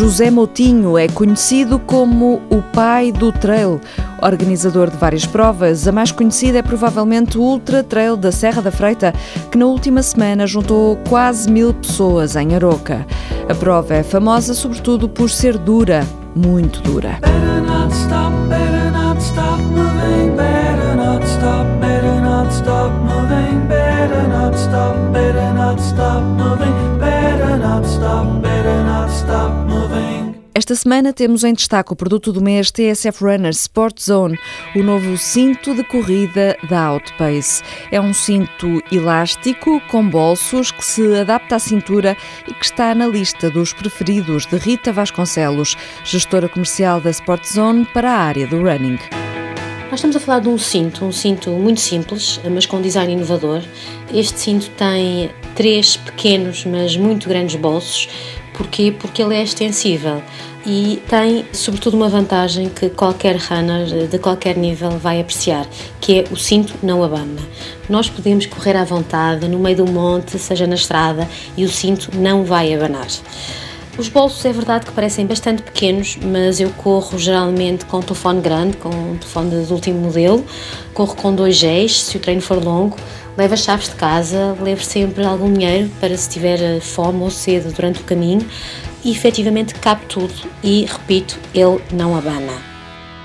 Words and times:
José 0.00 0.30
Moutinho 0.30 0.96
é 0.96 1.06
conhecido 1.08 1.78
como 1.78 2.40
o 2.48 2.62
pai 2.72 3.12
do 3.12 3.30
trail. 3.30 3.78
Organizador 4.22 4.88
de 4.88 4.96
várias 4.96 5.26
provas, 5.26 5.86
a 5.86 5.92
mais 5.92 6.10
conhecida 6.10 6.56
é 6.56 6.62
provavelmente 6.62 7.36
o 7.36 7.42
Ultra 7.42 7.82
Trail 7.82 8.16
da 8.16 8.32
Serra 8.32 8.62
da 8.62 8.70
Freita, 8.70 9.12
que 9.50 9.58
na 9.58 9.66
última 9.66 10.02
semana 10.02 10.46
juntou 10.46 10.96
quase 11.06 11.50
mil 11.50 11.74
pessoas 11.74 12.34
em 12.34 12.54
Aroca. 12.54 13.06
A 13.46 13.54
prova 13.54 13.92
é 13.92 14.02
famosa 14.02 14.54
sobretudo 14.54 15.06
por 15.06 15.28
ser 15.28 15.58
dura, 15.58 16.06
muito 16.34 16.80
dura. 16.80 17.18
Esta 30.60 30.74
semana 30.74 31.10
temos 31.10 31.42
em 31.42 31.54
destaque 31.54 31.90
o 31.90 31.96
produto 31.96 32.34
do 32.34 32.42
mês 32.42 32.70
TSF 32.70 33.24
Runner 33.24 33.48
Sport 33.48 33.98
Zone, 33.98 34.38
o 34.76 34.82
novo 34.82 35.16
cinto 35.16 35.74
de 35.74 35.82
corrida 35.82 36.54
da 36.68 36.82
Outpace. 36.82 37.62
É 37.90 37.98
um 37.98 38.12
cinto 38.12 38.82
elástico 38.92 39.80
com 39.88 40.06
bolsos 40.06 40.70
que 40.70 40.84
se 40.84 41.16
adapta 41.16 41.56
à 41.56 41.58
cintura 41.58 42.14
e 42.46 42.52
que 42.52 42.62
está 42.62 42.94
na 42.94 43.06
lista 43.06 43.48
dos 43.48 43.72
preferidos 43.72 44.44
de 44.44 44.58
Rita 44.58 44.92
Vasconcelos, 44.92 45.78
gestora 46.04 46.46
comercial 46.46 47.00
da 47.00 47.08
Sport 47.08 47.46
Zone 47.46 47.86
para 47.86 48.12
a 48.12 48.18
área 48.18 48.46
do 48.46 48.58
running. 48.58 48.98
Nós 49.90 49.98
estamos 49.98 50.14
a 50.14 50.20
falar 50.20 50.40
de 50.40 50.48
um 50.48 50.58
cinto, 50.58 51.06
um 51.06 51.10
cinto 51.10 51.50
muito 51.52 51.80
simples, 51.80 52.38
mas 52.52 52.66
com 52.66 52.82
design 52.82 53.14
inovador. 53.14 53.62
Este 54.12 54.38
cinto 54.38 54.68
tem 54.76 55.30
três 55.54 55.96
pequenos, 55.96 56.66
mas 56.66 56.98
muito 56.98 57.28
grandes 57.30 57.56
bolsos, 57.56 58.08
Porquê? 58.60 58.92
Porque 58.92 59.22
ele 59.22 59.34
é 59.34 59.42
extensível 59.42 60.22
e 60.64 61.02
tem, 61.08 61.46
sobretudo, 61.52 61.96
uma 61.96 62.08
vantagem 62.08 62.68
que 62.68 62.90
qualquer 62.90 63.36
runner 63.36 64.06
de 64.08 64.18
qualquer 64.18 64.56
nível 64.56 64.90
vai 64.90 65.20
apreciar, 65.20 65.66
que 66.00 66.20
é 66.20 66.24
o 66.30 66.36
cinto 66.36 66.74
não 66.82 67.02
abana. 67.02 67.40
Nós 67.88 68.10
podemos 68.10 68.46
correr 68.46 68.76
à 68.76 68.84
vontade 68.84 69.48
no 69.48 69.58
meio 69.58 69.78
do 69.78 69.86
monte, 69.86 70.38
seja 70.38 70.66
na 70.66 70.74
estrada, 70.74 71.28
e 71.56 71.64
o 71.64 71.68
cinto 71.68 72.10
não 72.14 72.44
vai 72.44 72.74
abanar. 72.74 73.08
Os 74.00 74.08
bolsos 74.08 74.42
é 74.46 74.50
verdade 74.50 74.86
que 74.86 74.92
parecem 74.92 75.26
bastante 75.26 75.60
pequenos, 75.62 76.16
mas 76.16 76.58
eu 76.58 76.70
corro 76.70 77.18
geralmente 77.18 77.84
com 77.84 77.98
um 77.98 78.00
telefone 78.00 78.40
grande, 78.40 78.78
com 78.78 78.88
um 78.88 79.18
telefone 79.18 79.62
do 79.62 79.74
último 79.74 80.00
modelo, 80.00 80.42
corro 80.94 81.14
com 81.14 81.34
dois 81.34 81.60
Gs 81.60 82.06
se 82.06 82.16
o 82.16 82.20
treino 82.20 82.40
for 82.40 82.64
longo, 82.64 82.96
Leve 83.36 83.52
as 83.52 83.60
chaves 83.60 83.90
de 83.90 83.96
casa, 83.96 84.56
leve 84.58 84.82
sempre 84.82 85.22
algum 85.22 85.52
dinheiro 85.52 85.90
para 86.00 86.16
se 86.16 86.30
tiver 86.30 86.62
eh, 86.62 86.80
fome 86.80 87.20
ou 87.20 87.30
sede 87.30 87.74
durante 87.74 88.00
o 88.00 88.04
caminho 88.04 88.40
e 89.04 89.10
efetivamente 89.12 89.74
cabe 89.74 90.06
tudo 90.06 90.32
e, 90.64 90.86
repito, 90.86 91.38
ele 91.54 91.78
não 91.92 92.16
abana. 92.16 92.54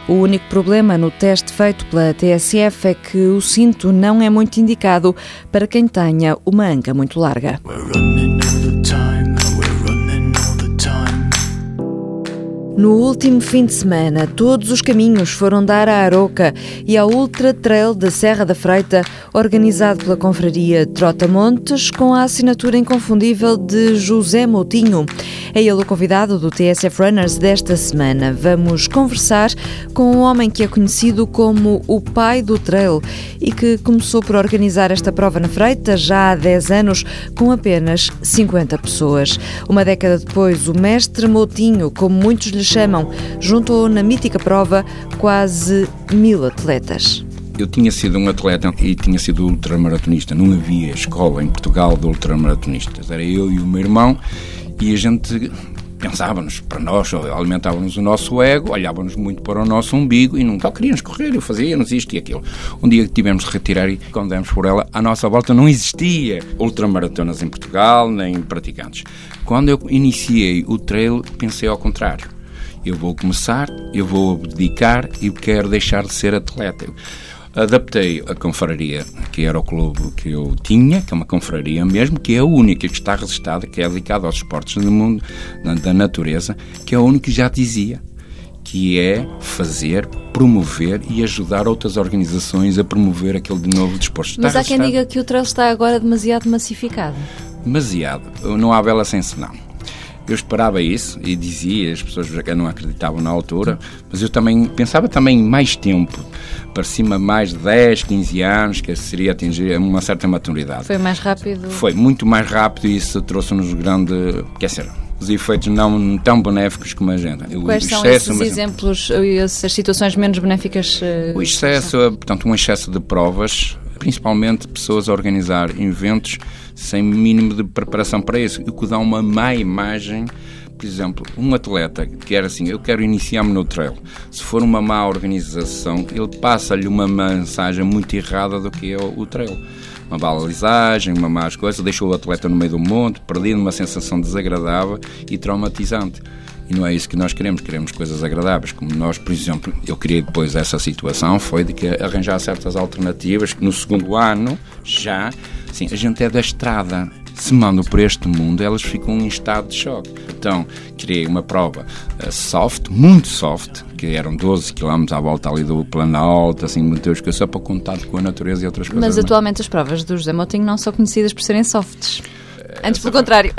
O 0.09 0.14
único 0.16 0.46
problema 0.50 0.98
no 0.98 1.09
teste 1.09 1.53
feito 1.53 1.86
pela 1.86 2.14
TSF 2.14 2.90
é 2.90 2.94
que 2.94 3.18
o 3.18 3.40
cinto 3.40 3.94
não 3.94 4.22
é 4.22 4.30
muito 4.30 4.58
indicado 4.58 5.16
para 5.50 5.68
quem 5.68 5.88
tenha 5.88 6.38
uma 6.46 6.68
anca 6.68 6.94
muito 6.94 7.18
larga. 7.18 7.62
No 12.78 12.92
último 12.95 13.40
fim 13.40 13.66
de 13.66 13.73
semana, 13.73 14.28
todos 14.28 14.70
os 14.70 14.81
caminhos 14.81 15.31
foram 15.31 15.64
dar 15.64 15.88
à 15.88 16.00
Aroca 16.00 16.54
e 16.86 16.98
ao 16.98 17.09
Ultra 17.09 17.54
Trail 17.54 17.95
da 17.95 18.12
Serra 18.12 18.44
da 18.44 18.54
Freita, 18.54 19.02
organizado 19.34 20.04
pela 20.04 20.18
confraria 20.18 20.86
Trotamontes, 20.86 21.90
com 21.90 22.14
a 22.14 22.23
assinatura 22.23 22.78
inconfundível 22.78 23.56
de 23.56 23.96
José 23.96 24.46
Moutinho. 24.46 25.06
É 25.53 25.62
ele 25.62 25.81
o 25.81 25.86
convidado 25.86 26.38
do 26.38 26.52
TSF 26.52 27.02
Runners 27.02 27.38
desta 27.38 27.78
semana. 27.78 28.34
Vamos 28.34 28.90
conversar 28.90 29.52
com 29.94 30.12
um 30.12 30.19
homem 30.19 30.50
que 30.50 30.62
é 30.62 30.68
conhecido 30.68 31.25
como 31.25 31.81
o 31.88 32.02
pai 32.02 32.42
do 32.42 32.59
trail 32.59 33.02
e 33.40 33.53
que 33.53 33.78
começou 33.78 34.22
por 34.22 34.36
organizar 34.36 34.92
esta 34.92 35.13
prova 35.13 35.40
na 35.40 35.47
Freita 35.47 35.96
já 35.96 36.31
há 36.31 36.36
10 36.36 36.72
anos, 36.72 37.06
com 37.38 37.53
apenas 37.53 38.12
50 38.22 38.78
pessoas. 38.80 39.40
Uma 39.69 39.86
década 39.86 40.18
depois, 40.18 40.68
o 40.68 40.74
mestre 40.74 41.25
Moutinho, 41.25 41.90
como 41.90 42.22
muitos 42.22 42.47
lhe 42.47 42.65
chamam, 42.66 43.09
juntou 43.40 43.88
na 43.88 44.03
mítica 44.03 44.40
prova 44.40 44.86
quase 45.18 45.88
mil 46.12 46.46
atletas. 46.46 47.26
Eu 47.58 47.68
tinha 47.68 47.90
sido 47.90 48.18
um 48.18 48.28
atleta 48.28 48.74
e 48.80 48.96
tinha 48.96 49.18
sido 49.18 49.46
ultramaratonista. 49.46 50.36
Não 50.36 50.52
havia 50.52 50.92
escola 50.92 51.42
em 51.42 51.48
Portugal 51.48 51.96
de 51.96 52.06
ultramaratonistas. 52.06 53.09
Era 53.09 53.24
eu 53.24 53.50
e 53.50 53.59
o 53.59 53.66
meu 53.66 53.80
irmão 53.80 54.18
e 54.81 54.94
a 54.94 54.98
gente 54.98 55.50
pensávamos 55.98 56.59
para 56.59 56.80
nós, 56.80 57.14
alimentávamos 57.14 57.98
o 57.98 58.02
nosso 58.02 58.42
ego, 58.42 58.74
olhávamos 58.74 59.16
muito 59.16 59.42
para 59.42 59.62
o 59.62 59.66
nosso 59.66 59.96
umbigo 59.96 60.38
e 60.38 60.44
nunca 60.44 60.72
queríamos 60.72 61.02
correr, 61.02 61.34
eu 61.34 61.42
fazíamos 61.42 61.92
isto 61.92 62.14
e 62.14 62.18
aquilo. 62.18 62.44
Um 62.84 62.90
dia 62.90 63.06
que 63.06 63.14
tivemos 63.14 63.46
de 63.46 63.50
retirar 63.50 63.90
e 63.90 63.98
quando 64.12 64.30
demos 64.30 64.52
por 64.52 64.66
ela, 64.66 64.88
à 64.94 65.02
nossa 65.02 65.28
volta 65.30 65.54
não 65.54 65.68
existia 65.68 66.44
ultramaratonas 66.59 67.42
em 67.42 67.48
Portugal, 67.48 68.12
nem 68.12 68.42
praticantes. 68.42 69.04
Quando 69.46 69.70
eu 69.70 69.80
iniciei 69.90 70.64
o 70.68 70.78
trail, 70.78 71.24
pensei 71.38 71.68
ao 71.68 71.78
contrário 71.78 72.34
eu 72.85 72.96
vou 72.96 73.16
começar, 73.16 73.69
eu 73.94 74.06
vou 74.06 74.38
dedicar 74.38 75.09
e 75.22 75.29
quero 75.31 75.69
deixar 75.69 76.03
de 76.03 76.13
ser 76.13 76.35
atleta. 76.35 76.85
Adaptei 77.56 78.22
a 78.28 78.35
confraria, 78.35 79.06
que 79.31 79.46
era 79.46 79.57
o 79.57 79.63
clube 79.63 80.12
que 80.18 80.29
eu 80.29 80.56
tinha, 80.62 81.01
que 81.01 81.13
é 81.13 81.16
uma 81.16 81.25
confraria 81.25 81.85
mesmo, 81.85 82.19
que 82.19 82.35
é 82.35 82.40
a 82.40 82.44
única 82.44 82.88
que 82.88 82.94
está 82.94 83.16
registada, 83.16 83.66
que 83.66 83.81
é 83.81 83.88
dedicada 83.88 84.25
aos 84.28 84.35
esportes 84.35 84.84
do 84.84 84.91
mundo, 84.91 85.24
da 85.81 85.94
natureza, 85.94 86.56
que 86.85 86.94
é 86.94 86.97
a 86.97 87.01
única 87.01 87.25
que 87.25 87.31
já 87.31 87.47
dizia 87.47 88.01
que 88.66 89.00
é 89.00 89.25
fazer, 89.40 90.07
promover 90.34 91.00
e 91.09 91.24
ajudar 91.24 91.68
outras 91.68 91.95
organizações 91.97 92.79
a 92.79 92.84
promover 92.84 93.35
aquele 93.35 93.59
de 93.59 93.69
novo 93.69 93.97
desporto. 93.97 94.41
Mas 94.41 94.56
há 94.56 94.63
quem 94.63 94.81
diga 94.81 95.06
que 95.06 95.19
o 95.19 95.24
trail 95.24 95.44
está 95.44 95.69
agora 95.69 96.00
demasiado 96.00 96.50
massificado. 96.50 97.16
Demasiado. 97.63 98.57
Não 98.57 98.74
há 98.74 98.81
bela 98.81 99.06
senso, 99.06 99.40
não. 99.40 99.65
Eu 100.28 100.34
esperava 100.34 100.81
isso 100.81 101.19
e 101.24 101.36
dizia, 101.36 101.94
as 101.94 102.02
pessoas 102.02 102.28
já 102.28 102.56
não 102.56 102.68
acreditavam 102.68 103.22
na 103.22 103.30
altura, 103.30 103.78
mas 104.12 104.22
eu 104.22 104.30
também 104.30 104.66
pensava 104.66 105.08
também 105.08 105.41
mais 105.41 105.75
tempo, 105.75 106.19
para 106.74 106.84
cima 106.84 107.19
mais 107.19 107.50
de 107.50 107.58
10, 107.58 108.03
15 108.03 108.41
anos, 108.41 108.81
que 108.81 108.96
seria 108.96 109.34
atingir 109.34 109.78
uma 109.78 110.02
certa 110.02 110.28
maturidade. 110.28 110.86
Foi 110.86 110.97
mais 110.97 111.19
rápido? 111.19 111.69
Foi 111.69 111.94
muito 111.94 112.25
mais 112.25 112.50
rápido 112.50 112.88
e 112.88 112.97
isso 112.97 113.22
trouxe-nos 113.22 113.74
grande, 113.74 114.44
quer 114.59 114.66
dizer, 114.66 114.90
os 115.19 115.30
efeitos 115.30 115.68
não 115.68 116.18
tão 116.18 116.42
benéficos 116.42 116.94
como 116.94 117.12
a 117.12 117.18
gente. 117.18 117.46
Quais 117.63 117.86
o 117.86 117.90
são 117.90 118.00
excesso, 118.06 118.31
esses 118.31 118.42
exemplos, 118.42 119.12
essas 119.12 119.74
situações 119.74 120.16
menos 120.16 120.40
benéficas? 120.40 121.00
Eh, 121.02 121.34
o 121.36 121.42
excesso, 121.42 121.97
portanto, 121.97 122.47
um 122.47 122.53
excesso 122.53 122.92
de 122.92 123.00
provas, 123.00 123.78
principalmente 123.97 124.68
pessoas 124.68 125.07
a 125.07 125.13
organizar 125.13 125.69
eventos 125.80 126.38
sem 126.75 127.02
mínimo 127.02 127.53
de 127.53 127.63
preparação 127.63 128.22
para 128.22 128.40
isso, 128.40 128.62
o 128.62 128.72
que 128.72 128.86
dá 128.86 128.97
uma 128.97 129.24
má 129.24 129.56
imagem 129.56 130.25
por 130.78 130.86
exemplo, 130.86 131.25
um 131.38 131.56
atleta 131.56 132.06
que 132.06 132.18
quer 132.18 132.44
assim, 132.44 132.68
eu 132.68 132.78
quero 132.78 133.02
iniciar-me 133.02 133.53
no 133.53 133.63
trail, 133.63 133.94
se 134.30 134.44
for 134.44 134.62
uma 134.62 134.81
má 134.81 135.08
organização, 135.08 136.06
ele 136.12 136.38
passa-lhe 136.40 136.88
uma 136.88 137.08
mensagem 137.08 137.84
muito 137.84 138.13
errada 138.13 138.59
do 138.59 138.69
que 138.69 138.94
é 138.94 138.97
o 138.97 139.25
trail. 139.25 139.58
Uma 140.08 140.19
balizagem, 140.19 141.18
uma 141.18 141.28
má 141.28 141.50
coisa, 141.58 141.81
deixou 141.81 142.09
o 142.09 142.13
atleta 142.13 142.47
no 142.47 142.56
meio 142.56 142.72
do 142.72 142.80
monte, 142.80 143.19
perdido 143.22 143.59
uma 143.59 143.72
sensação 143.72 144.22
desagradável 144.22 145.00
e 145.30 145.38
traumatizante. 145.38 146.22
E 146.69 146.75
não 146.75 146.86
é 146.86 146.94
isso 146.94 147.09
que 147.09 147.16
nós 147.16 147.34
queremos, 147.34 147.62
queremos 147.62 147.92
coisas 147.92 148.24
agradáveis. 148.24 148.72
Como 148.72 148.94
nós, 148.94 149.18
por 149.18 149.31
exemplo, 149.31 149.74
eu 149.88 149.96
queria 149.96 150.22
depois 150.22 150.56
essa 150.56 150.78
situação, 150.78 151.40
foi 151.40 151.63
de 151.63 151.74
que 151.74 151.88
arranjar 151.88 152.40
certas 152.40 152.75
alternativas, 152.75 153.53
que 153.53 153.63
no 153.63 153.72
segundo 153.72 154.16
ano, 154.16 154.57
já, 154.84 155.31
sim, 155.75 155.88
a 155.91 155.96
gente 155.96 156.24
é 156.24 156.30
da 156.30 156.40
estrada, 156.40 157.12
se 157.36 157.54
mandam 157.54 157.83
por 157.83 158.00
este 158.00 158.30
mundo, 158.30 158.63
elas 158.63 158.81
ficam 158.81 159.18
em 159.18 159.27
estado 159.27 159.68
de 159.68 159.75
choque. 159.75 160.10
Então, 160.30 160.66
criei 160.98 161.27
uma 161.27 161.44
prova 161.44 161.86
uh, 162.25 162.31
soft, 162.31 162.88
muito 162.89 163.27
soft, 163.27 163.83
que 163.98 164.16
eram 164.16 164.38
12 164.38 164.74
km 164.74 165.06
à 165.12 165.19
volta 165.19 165.50
ali 165.50 165.66
do 165.66 165.83
Planalto, 165.83 166.63
assim, 166.66 166.81
muito 166.81 167.10
só 167.33 167.45
para 167.45 167.60
contato 167.60 168.07
com 168.07 168.18
a 168.18 168.22
natureza 168.22 168.63
e 168.63 168.66
outras 168.66 168.88
coisas. 168.88 169.06
Mas 169.06 169.18
atualmente 169.18 169.62
as 169.62 169.68
provas 169.68 170.06
do 170.06 170.18
José 170.18 170.31
não 170.31 170.77
são 170.77 170.94
conhecidas 170.94 171.33
por 171.33 171.42
serem 171.42 171.63
softs. 171.63 172.24
Antes 172.83 173.01
pelo 173.01 173.13
contrário. 173.13 173.54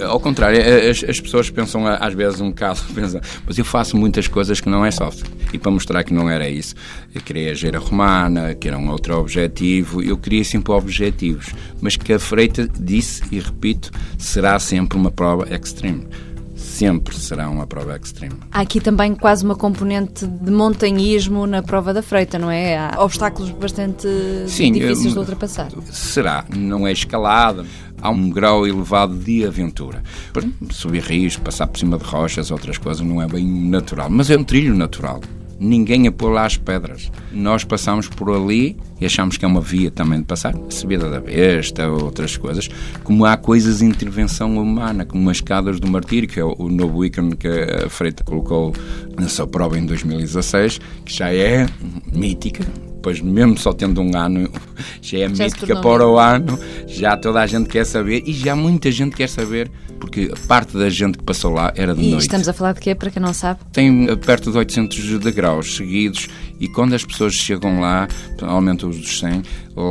Ao 0.00 0.18
contrário, 0.20 0.60
as, 0.90 1.04
as, 1.04 1.20
pessoas 1.20 1.50
pensam 1.50 1.86
às 1.86 2.14
vezes 2.14 2.40
um 2.40 2.48
bocado, 2.48 2.80
pensam, 2.94 3.20
mas 3.46 3.58
eu 3.58 3.64
faço 3.64 3.96
muitas 3.96 4.26
coisas 4.26 4.60
que 4.60 4.68
não 4.68 4.84
é 4.84 4.90
software. 4.90 5.28
E 5.52 5.58
para 5.58 5.70
mostrar 5.70 6.02
que 6.04 6.12
não 6.12 6.28
era 6.28 6.48
isso, 6.48 6.74
eu 7.14 7.20
queria 7.20 7.52
a 7.52 7.54
Geira 7.54 7.78
Romana, 7.78 8.54
que 8.54 8.66
era 8.66 8.76
um 8.76 8.88
outro 8.90 9.16
objetivo, 9.16 10.02
eu 10.02 10.16
queria 10.16 10.44
sempre 10.44 10.72
objetivos, 10.72 11.52
mas 11.80 11.96
que 11.96 12.12
a 12.12 12.18
Freita 12.18 12.68
disse, 12.78 13.22
e 13.30 13.38
repito, 13.38 13.90
será 14.18 14.58
sempre 14.58 14.98
uma 14.98 15.10
prova 15.10 15.46
extreme 15.54 16.06
sempre 16.74 17.16
será 17.16 17.48
uma 17.48 17.66
prova 17.66 17.96
extreme. 17.96 18.34
Há 18.50 18.60
aqui 18.60 18.80
também 18.80 19.14
quase 19.14 19.44
uma 19.44 19.54
componente 19.54 20.26
de 20.26 20.50
montanhismo 20.50 21.46
na 21.46 21.62
prova 21.62 21.94
da 21.94 22.02
freita, 22.02 22.38
não 22.38 22.50
é? 22.50 22.76
Há 22.76 22.96
obstáculos 22.98 23.50
bastante 23.50 24.08
Sim, 24.48 24.72
difíceis 24.72 25.12
de 25.12 25.18
ultrapassar. 25.18 25.70
Será, 25.90 26.44
não 26.54 26.86
é 26.86 26.92
escalada, 26.92 27.64
há 28.02 28.10
um 28.10 28.28
grau 28.28 28.66
elevado 28.66 29.16
de 29.16 29.46
aventura. 29.46 30.02
Subir 30.70 31.02
rios, 31.02 31.36
passar 31.36 31.68
por 31.68 31.78
cima 31.78 31.96
de 31.96 32.04
rochas, 32.04 32.50
outras 32.50 32.76
coisas, 32.76 33.06
não 33.06 33.22
é 33.22 33.26
bem 33.28 33.46
natural, 33.46 34.10
mas 34.10 34.28
é 34.30 34.36
um 34.36 34.44
trilho 34.44 34.74
natural 34.74 35.20
ninguém 35.64 36.06
a 36.06 36.12
pôr 36.12 36.30
lá 36.30 36.44
as 36.44 36.56
pedras. 36.56 37.10
Nós 37.32 37.64
passamos 37.64 38.08
por 38.08 38.30
ali 38.30 38.76
e 39.00 39.06
achamos 39.06 39.36
que 39.36 39.44
é 39.44 39.48
uma 39.48 39.60
via 39.60 39.90
também 39.90 40.20
de 40.20 40.24
passar, 40.24 40.54
a 40.54 40.70
subida 40.70 41.10
da 41.10 41.20
besta, 41.20 41.88
outras 41.88 42.36
coisas, 42.36 42.68
como 43.02 43.24
há 43.24 43.36
coisas 43.36 43.78
de 43.78 43.84
intervenção 43.84 44.56
humana, 44.56 45.04
como 45.04 45.28
as 45.30 45.38
escadas 45.38 45.80
do 45.80 45.90
martírio, 45.90 46.28
que 46.28 46.38
é 46.38 46.44
o 46.44 46.68
novo 46.68 47.04
ícone 47.04 47.36
que 47.36 47.48
a 47.48 47.88
Freita 47.88 48.22
colocou 48.22 48.72
na 49.18 49.28
sua 49.28 49.46
prova 49.46 49.78
em 49.78 49.86
2016, 49.86 50.80
que 51.04 51.12
já 51.14 51.32
é 51.32 51.66
mítica, 52.12 52.64
depois 53.04 53.20
mesmo 53.20 53.58
só 53.58 53.74
tendo 53.74 54.00
um 54.00 54.16
ano, 54.16 54.50
já 55.02 55.18
é 55.18 55.34
já 55.34 55.44
mítica 55.44 55.80
para 55.80 56.08
o 56.08 56.18
ano, 56.18 56.58
já 56.86 57.16
toda 57.16 57.40
a 57.40 57.46
gente 57.46 57.68
quer 57.68 57.84
saber 57.84 58.22
e 58.26 58.32
já 58.32 58.56
muita 58.56 58.90
gente 58.90 59.14
quer 59.14 59.28
saber, 59.28 59.70
porque 60.00 60.32
parte 60.48 60.76
da 60.78 60.88
gente 60.88 61.18
que 61.18 61.24
passou 61.24 61.52
lá 61.52 61.70
era 61.76 61.94
de 61.94 62.02
e 62.02 62.10
noite. 62.10 62.22
estamos 62.22 62.48
a 62.48 62.52
falar 62.54 62.72
de 62.72 62.80
quê, 62.80 62.94
para 62.94 63.10
quem 63.10 63.20
não 63.20 63.34
sabe? 63.34 63.60
Tem 63.72 64.06
perto 64.16 64.50
de 64.50 64.56
800 64.56 65.18
degraus 65.18 65.76
seguidos 65.76 66.28
e 66.58 66.66
quando 66.66 66.94
as 66.94 67.04
pessoas 67.04 67.34
chegam 67.34 67.80
lá, 67.80 68.08
aumenta 68.40 68.86
os 68.86 68.96
dos 68.98 69.18
100, 69.18 69.42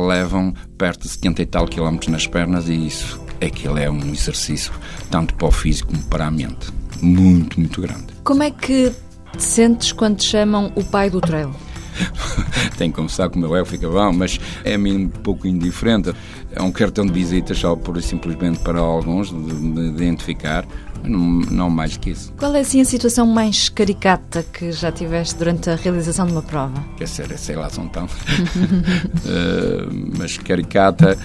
levam 0.08 0.52
perto 0.76 1.02
de 1.02 1.10
70 1.10 1.42
e 1.42 1.46
tal 1.46 1.68
quilómetros 1.68 2.10
nas 2.10 2.26
pernas 2.26 2.68
e 2.68 2.74
isso, 2.74 3.20
aquilo 3.40 3.78
é 3.78 3.88
um 3.88 4.12
exercício 4.12 4.72
tanto 5.08 5.34
para 5.34 5.46
o 5.46 5.52
físico 5.52 5.92
como 5.92 6.02
para 6.04 6.26
a 6.26 6.30
mente. 6.32 6.66
Muito, 7.00 7.60
muito 7.60 7.80
grande. 7.80 8.06
Como 8.24 8.42
é 8.42 8.50
que 8.50 8.90
te 9.36 9.42
sentes 9.42 9.92
quando 9.92 10.16
te 10.16 10.24
chamam 10.24 10.72
o 10.74 10.82
pai 10.82 11.10
do 11.10 11.20
trail? 11.20 11.54
Tem 12.76 12.90
que 12.90 12.96
começar 12.96 13.28
com 13.28 13.36
o 13.36 13.40
meu 13.40 13.56
ego, 13.56 13.66
fica 13.66 13.88
bom, 13.88 14.12
mas 14.12 14.38
é 14.64 14.74
a 14.74 14.78
mim 14.78 15.04
um 15.04 15.08
pouco 15.08 15.46
indiferente. 15.46 16.12
É 16.52 16.62
um 16.62 16.72
cartão 16.72 17.06
de 17.06 17.12
visitas 17.12 17.58
só 17.58 17.74
por 17.76 18.00
simplesmente 18.02 18.60
para 18.60 18.78
alguns 18.78 19.30
de, 19.30 19.92
de 19.92 20.04
identificar, 20.04 20.66
não, 21.02 21.20
não, 21.20 21.70
mais 21.70 21.96
que 21.96 22.10
isso. 22.10 22.32
Qual 22.38 22.54
é 22.54 22.60
assim 22.60 22.80
a 22.80 22.84
situação 22.84 23.26
mais 23.26 23.68
caricata 23.68 24.42
que 24.42 24.72
já 24.72 24.90
tiveste 24.90 25.36
durante 25.36 25.68
a 25.70 25.76
realização 25.76 26.26
de 26.26 26.32
uma 26.32 26.42
prova? 26.42 26.82
Quer 26.96 27.08
ser, 27.08 27.38
sei 27.38 27.56
lá, 27.56 27.68
são 27.68 27.88
tantos. 27.88 28.16
uh, 28.16 29.90
mas 30.18 30.38
caricata. 30.38 31.18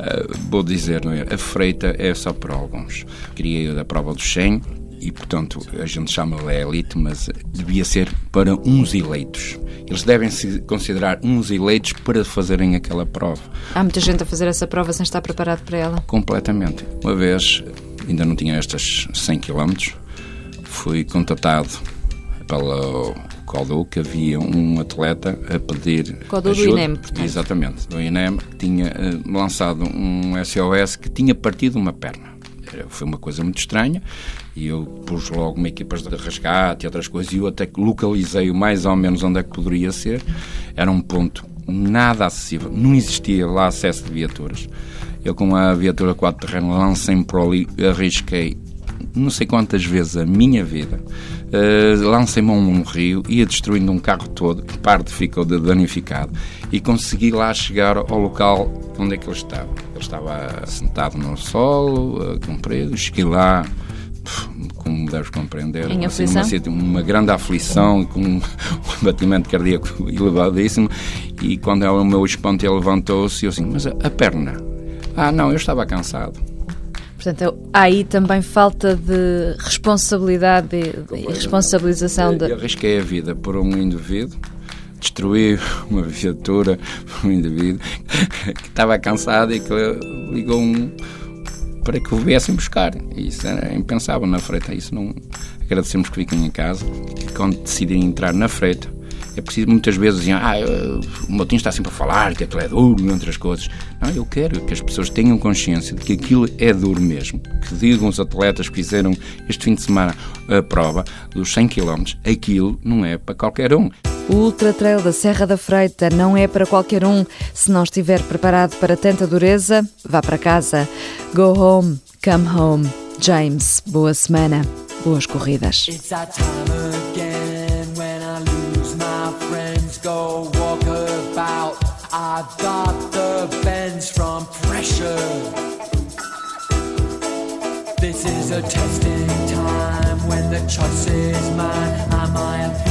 Uh, 0.00 0.34
vou 0.48 0.62
dizer, 0.62 1.04
não 1.04 1.12
é? 1.12 1.26
a 1.30 1.36
freita 1.36 1.94
é 1.98 2.14
só 2.14 2.32
para 2.32 2.54
alguns. 2.54 3.04
Queria 3.34 3.78
a 3.80 3.84
prova 3.84 4.14
do 4.14 4.20
100 4.20 4.62
e, 5.00 5.10
portanto, 5.10 5.60
a 5.80 5.86
gente 5.86 6.12
chama-lhe 6.12 6.54
elite, 6.54 6.96
mas 6.96 7.30
devia 7.52 7.84
ser 7.84 8.08
para 8.30 8.54
uns 8.54 8.94
eleitos. 8.94 9.58
Eles 9.90 10.04
devem 10.04 10.30
se 10.30 10.60
considerar 10.60 11.18
uns 11.20 11.50
eleitos 11.50 11.92
para 11.92 12.24
fazerem 12.24 12.76
aquela 12.76 13.04
prova. 13.04 13.42
Há 13.74 13.82
muita 13.82 13.98
gente 13.98 14.22
a 14.22 14.26
fazer 14.26 14.46
essa 14.46 14.64
prova 14.64 14.92
sem 14.92 15.02
estar 15.02 15.20
preparado 15.20 15.64
para 15.64 15.76
ela? 15.76 16.00
Completamente. 16.06 16.86
Uma 17.02 17.16
vez, 17.16 17.64
ainda 18.08 18.24
não 18.24 18.36
tinha 18.36 18.54
estas 18.54 19.08
100 19.12 19.40
km, 19.40 19.72
fui 20.62 21.02
contatado 21.04 21.68
pela 22.46 23.14
Codou 23.44 23.84
que 23.84 23.98
havia 23.98 24.38
um 24.38 24.78
atleta 24.80 25.36
a 25.52 25.58
pedir 25.58 26.24
Codou 26.28 26.52
ajuda. 26.52 26.68
do 26.68 26.78
INEM, 26.78 26.96
portanto. 26.96 27.24
Exatamente, 27.24 27.88
do 27.88 28.00
INEM, 28.00 28.36
que 28.36 28.56
tinha 28.56 28.86
uh, 28.86 29.32
lançado 29.32 29.82
um 29.84 30.34
SOS 30.44 30.94
que 30.94 31.08
tinha 31.08 31.34
partido 31.34 31.76
uma 31.76 31.92
perna. 31.92 32.39
Foi 32.88 33.06
uma 33.06 33.18
coisa 33.18 33.42
muito 33.42 33.58
estranha 33.58 34.02
e 34.54 34.66
eu 34.66 34.84
pus 35.06 35.30
logo 35.30 35.58
uma 35.58 35.68
equipas 35.68 36.02
de 36.02 36.14
resgate 36.14 36.84
e 36.84 36.86
outras 36.86 37.08
coisas 37.08 37.32
e 37.32 37.38
eu 37.38 37.46
até 37.46 37.68
localizei 37.76 38.52
mais 38.52 38.86
ou 38.86 38.96
menos 38.96 39.22
onde 39.22 39.40
é 39.40 39.42
que 39.42 39.50
poderia 39.50 39.92
ser. 39.92 40.22
Era 40.76 40.90
um 40.90 41.00
ponto 41.00 41.44
nada 41.66 42.26
acessível, 42.26 42.70
não 42.70 42.94
existia 42.94 43.46
lá 43.46 43.66
acesso 43.66 44.04
de 44.04 44.12
viaturas. 44.12 44.68
Eu 45.24 45.34
com 45.34 45.54
a 45.54 45.74
viatura 45.74 46.14
4 46.14 46.46
terreno 46.46 46.76
lancei-me 46.76 47.24
por 47.24 47.40
ali, 47.40 47.68
arrisquei 47.88 48.56
não 49.14 49.30
sei 49.30 49.46
quantas 49.46 49.84
vezes 49.84 50.16
a 50.16 50.26
minha 50.26 50.64
vida, 50.64 51.00
uh, 51.00 52.08
lancei-me 52.08 52.50
a 52.50 52.52
um 52.52 52.82
rio, 52.82 53.22
ia 53.28 53.46
destruindo 53.46 53.90
um 53.90 53.98
carro 53.98 54.28
todo, 54.28 54.62
que 54.62 54.78
parte 54.78 55.12
ficou 55.12 55.44
danificado, 55.44 56.32
e 56.70 56.80
consegui 56.80 57.30
lá 57.30 57.52
chegar 57.52 57.96
ao 57.96 58.18
local 58.18 58.72
onde 58.98 59.14
é 59.14 59.18
que 59.18 59.26
ele 59.26 59.36
estava. 59.36 59.68
Ele 59.94 60.00
estava 60.00 60.66
sentado 60.66 61.18
no 61.18 61.36
solo, 61.36 62.34
uh, 62.34 62.40
comprido, 62.46 62.96
cheguei 62.96 63.24
lá, 63.24 63.64
como 64.76 65.10
deves 65.10 65.30
compreender, 65.30 65.90
em 65.90 66.04
assim, 66.04 66.24
uma, 66.66 66.82
uma, 66.82 67.02
grande 67.02 67.30
aflição, 67.30 68.04
com 68.04 68.20
um, 68.20 68.40
batimento 69.02 69.48
cardíaco 69.48 69.88
elevadíssimo, 70.08 70.88
e 71.42 71.56
quando 71.56 71.84
o 71.84 72.04
meu 72.04 72.24
espanto 72.24 72.70
levantou-se, 72.70 73.44
eu 73.44 73.50
assim, 73.50 73.64
mas 73.64 73.86
a, 73.86 73.90
a 74.02 74.10
perna? 74.10 74.56
Ah, 75.16 75.32
não, 75.32 75.50
eu 75.50 75.56
estava 75.56 75.84
cansado. 75.84 76.49
Portanto, 77.22 77.54
há 77.70 77.82
aí 77.82 78.02
também 78.02 78.40
falta 78.40 78.96
de 78.96 79.54
responsabilidade 79.58 80.74
e 80.74 81.26
responsabilização. 81.28 82.34
De... 82.34 82.48
Eu 82.48 82.56
arrisquei 82.56 82.98
a 82.98 83.02
vida 83.02 83.34
por 83.34 83.56
um 83.56 83.76
indivíduo, 83.76 84.38
destruí 84.98 85.58
uma 85.90 86.00
viatura 86.02 86.78
por 87.04 87.28
um 87.28 87.32
indivíduo 87.32 87.78
que 88.56 88.68
estava 88.68 88.98
cansado 88.98 89.52
e 89.52 89.60
que 89.60 89.70
ligou 90.32 90.58
um 90.58 90.90
para 91.84 92.00
que 92.00 92.14
o 92.14 92.16
viessem 92.16 92.54
buscar. 92.54 92.92
Isso 93.14 93.46
era 93.46 93.74
impensável 93.74 94.26
na 94.26 94.38
freita. 94.38 94.74
Isso 94.74 94.94
não. 94.94 95.14
Agradecemos 95.60 96.08
que 96.08 96.14
fiquem 96.14 96.46
em 96.46 96.50
casa 96.50 96.86
e 97.20 97.30
quando 97.32 97.58
decidirem 97.58 98.02
entrar 98.02 98.32
na 98.32 98.48
freita 98.48 98.88
é 99.36 99.40
preciso 99.40 99.68
muitas 99.68 99.96
vezes 99.96 100.20
dizer, 100.20 100.32
ah, 100.32 100.54
o 101.28 101.32
motim 101.32 101.56
está 101.56 101.70
sempre 101.70 101.90
a 101.90 101.94
falar 101.94 102.34
que 102.34 102.44
aquilo 102.44 102.60
é 102.60 102.68
duro, 102.68 103.04
e 103.04 103.10
outras 103.10 103.36
coisas. 103.36 103.68
Não, 104.00 104.10
eu 104.10 104.24
quero 104.24 104.60
que 104.64 104.72
as 104.72 104.80
pessoas 104.80 105.10
tenham 105.10 105.36
consciência 105.38 105.94
de 105.94 106.02
que 106.02 106.12
aquilo 106.14 106.48
é 106.58 106.72
duro 106.72 107.00
mesmo. 107.00 107.40
Que 107.68 107.74
digam 107.74 108.08
os 108.08 108.18
atletas 108.18 108.68
que 108.68 108.74
fizeram 108.74 109.12
este 109.48 109.64
fim 109.64 109.74
de 109.74 109.82
semana 109.82 110.14
a 110.48 110.62
prova 110.62 111.04
dos 111.30 111.52
100 111.52 111.68
km, 111.68 112.04
aquilo 112.24 112.78
não 112.84 113.04
é 113.04 113.16
para 113.16 113.34
qualquer 113.34 113.74
um. 113.74 113.90
O 114.28 114.34
Ultra 114.34 114.72
Trail 114.72 115.00
da 115.00 115.12
Serra 115.12 115.46
da 115.46 115.56
Freita 115.56 116.08
não 116.10 116.36
é 116.36 116.46
para 116.46 116.66
qualquer 116.66 117.04
um. 117.04 117.24
Se 117.52 117.70
não 117.70 117.82
estiver 117.82 118.22
preparado 118.22 118.76
para 118.76 118.96
tanta 118.96 119.26
dureza, 119.26 119.84
vá 120.04 120.20
para 120.22 120.38
casa. 120.38 120.88
Go 121.34 121.58
home, 121.58 122.00
come 122.22 122.46
home. 122.48 122.88
James, 123.20 123.82
boa 123.86 124.14
semana, 124.14 124.62
boas 125.04 125.26
corridas. 125.26 125.86
I've 132.12 132.58
got 132.58 133.12
the 133.12 133.60
bends 133.62 134.10
from 134.10 134.44
pressure. 134.46 135.16
This 138.00 138.24
is 138.24 138.50
a 138.50 138.62
testing 138.62 139.28
time 139.54 140.26
when 140.26 140.50
the 140.50 140.58
choice 140.68 141.06
is 141.06 141.50
mine. 141.56 141.94
Am 142.10 142.36
I 142.36 142.64
a 142.64 142.89